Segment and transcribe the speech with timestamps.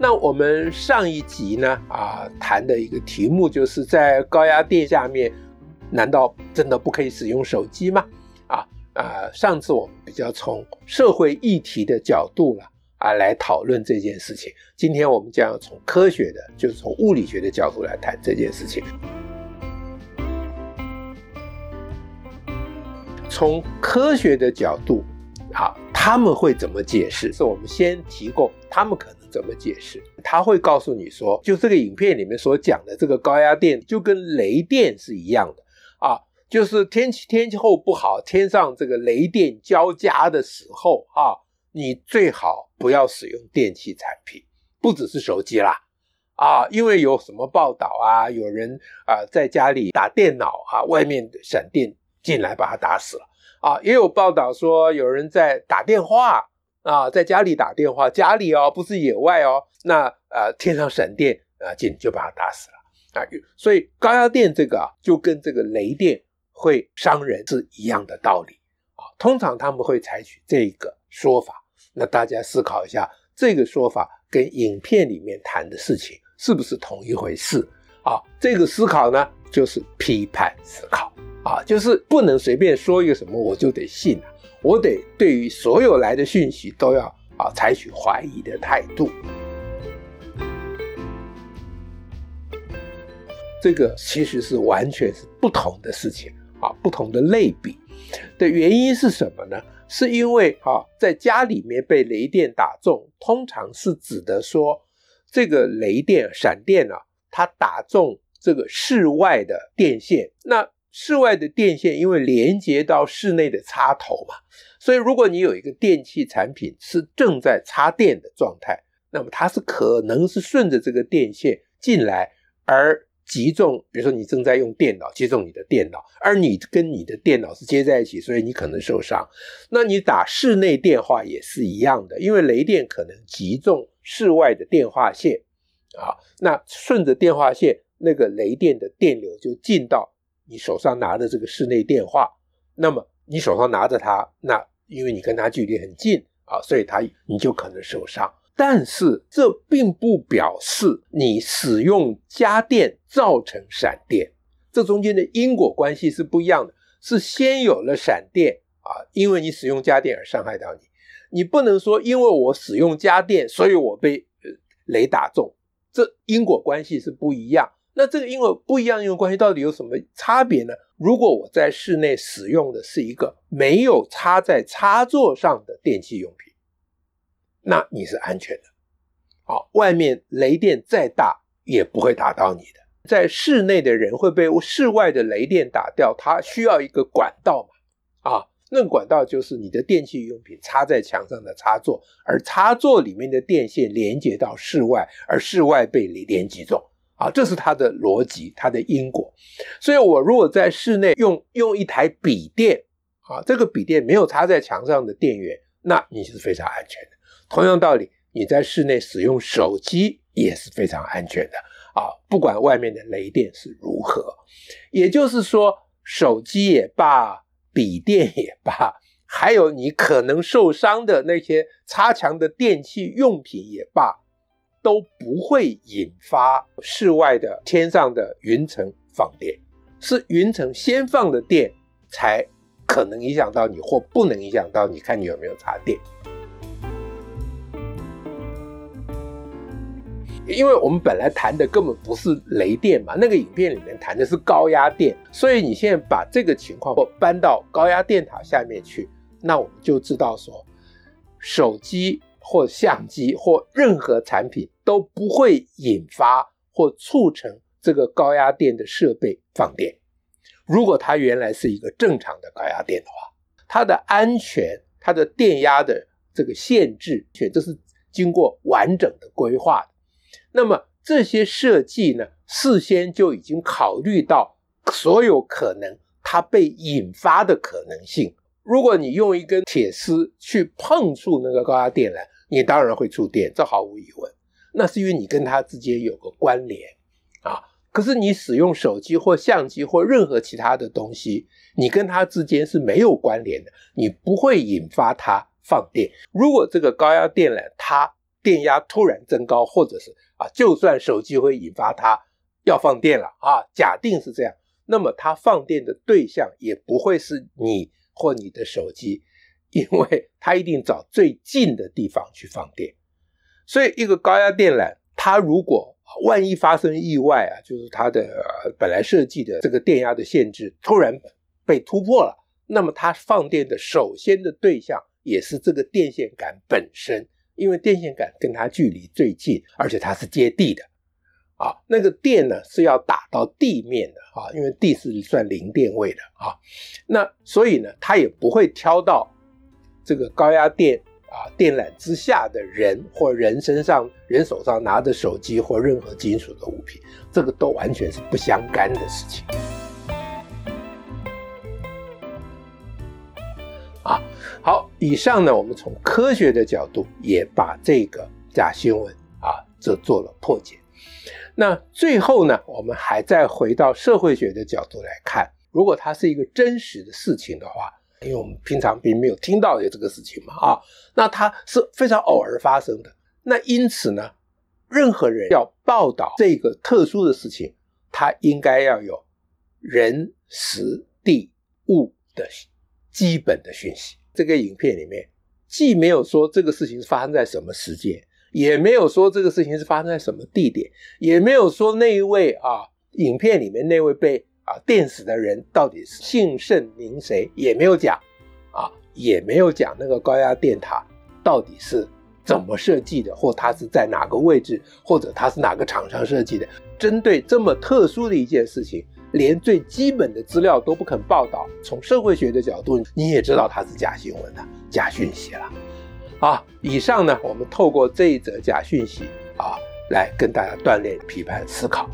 [0.00, 5.32] 那我们上一集呢，啊，谈的一个题目就是在高压电下面，
[5.90, 8.04] 难道真的不可以使用手机吗？
[8.46, 8.64] 啊
[8.94, 12.64] 啊，上次我们比较从社会议题的角度了
[12.98, 18.84] 啊来讨论这件事情，今天我们将要从科学的，就是从物理学的角度来谈这件事情。
[23.28, 25.02] 从科学的角度，
[25.52, 25.74] 啊，
[26.08, 27.30] 他们会怎么解释？
[27.34, 29.18] 是我们先提供他们可能。
[29.30, 30.02] 怎么解释？
[30.24, 35.62] 他会告诉你说，就这个影片里面所讲的这个高压电，就跟雷电是一样的
[36.00, 36.16] 啊，
[36.48, 41.36] 就是天气天气候不好，天上这个雷电交加的时候啊，
[41.72, 44.42] 你最好不要使用电器产品，
[44.80, 45.76] 不只是手机啦
[46.36, 53.24] 啊，因为有什么报道啊，有人啊在家里打电脑啊，外面闪电进来把他打死了
[53.60, 56.44] 啊，也有报道说有人在打电话。
[56.82, 59.62] 啊，在家里打电话，家里哦，不是野外哦。
[59.84, 63.28] 那呃，天上闪电啊，进就把他打死了啊。
[63.58, 66.18] 所以高压电这个啊，就跟这个雷电
[66.50, 68.54] 会伤人是一样的道理
[68.94, 69.04] 啊。
[69.18, 71.62] 通常他们会采取这个说法。
[71.92, 77.68] 那大家思考一下，这个说法跟影片里面谈的事情是不是同一回事
[78.02, 78.16] 啊？
[78.40, 81.12] 这个思考呢，就是批判思考
[81.48, 84.28] 啊，就是不能随便说一个什么我就得信啊。
[84.60, 87.06] 我得对于所有来的讯息都要
[87.38, 89.08] 啊采取怀疑的态度，
[93.62, 97.78] 这个其实是完全是不同的事情啊，不同的类比
[98.38, 99.58] 的原因是什么呢？
[99.88, 104.78] 是因为啊，在家里面被雷电打中，通常是指的说
[105.32, 110.68] 这个雷电闪电啊，它打中这个室外的电线，那。
[111.00, 114.34] 室外的电线因为连接到室内的插头嘛，
[114.80, 118.82] 所以如果你有一个电器产品是正在插电的状态，
[119.12, 122.28] 那么它是可能是顺着这个电线进来
[122.64, 129.24] 而击中，比如说你正在用电脑击中你的电脑，而你跟你的电脑是接在一起，所以你可能受伤。
[129.70, 135.42] 那你打室内电话也是一样的，因为雷电可能击中室外的电话线
[135.96, 140.12] 啊，那顺着电话线那个雷电的电流就进到。
[140.48, 142.28] 你手上拿着这个室内电话，
[142.74, 148.32] 那么你手上拿着它，那因为你跟它距离很近啊，所以它你就可能受伤。
[148.56, 154.32] 但是这并不表示你使用家电造成闪电，
[154.72, 156.74] 这中间的因果关系是不一样的。
[157.00, 160.80] 是先有了闪电啊，因为你使用家电而伤害到你。
[161.30, 164.26] 你不能说因为我使用家电，所以我被
[164.86, 165.54] 雷打中，
[165.92, 167.70] 这因果关系是不一样。
[167.98, 170.72] 那这个因为不一样，因为关系到底有什么差别呢？
[170.96, 176.54] 如果我在室内使用的是一个没有插在插座上的电器用品，
[177.62, 178.62] 那你是安全的。
[179.42, 182.78] 好，外面雷电再大也不会打到你的。
[183.08, 188.30] 在室内的人会被室外的雷电打掉，它需要一个管道嘛？
[188.30, 196.80] 啊，那管道就是你的电器用品插在墙上的插座，而插座里面的电线连接到室外，而室外被雷电击中。
[197.18, 199.34] 啊，这是它的逻辑，它的因果。
[199.80, 202.84] 所以，我如果在室内用用一台笔电，
[203.28, 207.10] 啊，这个笔电没有插在墙上的电源，那你是非常安全的。
[207.48, 211.56] 同样道理，你在室内使用手机也是非常安全的。
[211.94, 214.32] 啊，不管外面的雷电是如何，
[214.92, 215.74] 也就是说，
[216.04, 218.94] 手机也罢，笔电也罢，
[219.26, 224.20] 还有你可能受伤的那些插墙的电器用品也罢。
[224.82, 229.58] 都不会引发室外的天上的云层放电，
[230.00, 231.70] 是云层先放的电
[232.08, 232.44] 才
[232.86, 235.98] 可能影响到你，或不能影响到你，看你有没有插电。
[240.46, 249.08] 因为我们本来谈的根本不是雷电嘛，那个影片里面谈的是高压电，所以你现在把这个情况或搬到高压电塔下面去，
[249.42, 250.64] 那我们就知道说，
[251.38, 252.22] 手机。
[252.50, 259.94] 或相机或任何产品都不会引发或促成这个高压电的设备放电。
[260.64, 263.34] 如果它原来是一个正常的高压电的话，
[263.68, 267.78] 它的安全、它的电压的这个限制，全都是
[268.10, 269.88] 经过完整的规划的。
[270.52, 274.56] 那么这些设计呢，事先就已经考虑到
[274.90, 278.34] 所有可能它被引发的可能性。
[278.62, 282.16] 如果你用一根铁丝去碰触那个高压电缆，
[282.48, 284.32] 你当然会触电，这毫无疑问。
[284.74, 286.88] 那是因为你跟它之间有个关联
[287.42, 287.62] 啊。
[287.90, 296.10] 可是你使用手机或相机或任何其他的东西，你跟它之间是没有关联的，你不会引发它放电。
[296.30, 302.16] 如果这个高压电缆它电压突然增高，或者是啊，就算手机会引发它
[302.64, 304.54] 要放电了啊，假定是这样，
[304.86, 309.22] 那么它放电的对象也不会是你或你的手机，
[309.70, 312.94] 因为它一定找最近的地方去放电。
[313.66, 315.94] 所以，一个高压电缆，它如果
[316.24, 318.26] 万一发生意外啊，就是它的
[318.78, 321.14] 本来设计的这个电压的限制突然
[321.66, 322.34] 被突破了，
[322.66, 330.82] 那么它放电的首先的对象也是这个电线杆本身，因为电线杆跟它距离最近，而且它是接地的，
[331.56, 336.56] 啊，那个电呢是要打到地面的啊，因为地是算零电位的啊，
[337.06, 339.30] 那所以呢，它也不会挑到
[340.08, 340.98] 这个高压电。
[341.30, 349.44] 啊，电缆之下的人或人身上人手上拿着手机或任何金属的物品，这个都完全是不相干的事情。
[354.02, 354.22] 啊，
[354.62, 360.78] 好，以上呢，我们从科学的角度也把这个假新闻啊，这做了破解。
[361.54, 367.92] 那最后呢，我们还再回到社会学的角度来看，如果它是一个真实的事情的话。
[368.22, 370.80] 因为我们平常并没有听到有这个事情嘛，啊，
[371.14, 373.14] 那它是非常偶尔发生的。
[373.44, 374.32] 那因此呢，
[374.88, 377.72] 任何人要报道这个特殊的事情，
[378.10, 379.24] 他应该要有
[379.78, 381.52] 人、时、地、
[381.86, 382.44] 物的
[383.12, 384.16] 基本的讯息。
[384.34, 385.28] 这个影片里面
[385.68, 390.90] 既没有说这个事情是发生在什么时间，也没有说这个事情是发生在什么地点，
[391.20, 392.82] 也没有说那一位啊，
[393.12, 394.47] 影片里面那位被。
[394.68, 398.18] 啊，电死的人到底是姓甚名谁也没有讲，
[398.70, 398.84] 啊，
[399.14, 401.02] 也没有讲那个高压电塔
[401.42, 402.06] 到底是
[402.44, 406.68] 怎么设计的，或它是在哪个位置，或者它是哪个厂商设计的。
[406.98, 411.66] 针对这么特殊的一件事情，连最基本的资料都不肯报道。
[411.82, 415.72] 从社会学的角度，你也知道它是假新闻的，假讯息了。
[416.40, 419.24] 啊，以上呢，我们透过这一则假讯息
[419.56, 419.78] 啊，
[420.10, 422.10] 来跟大家锻炼批判思考。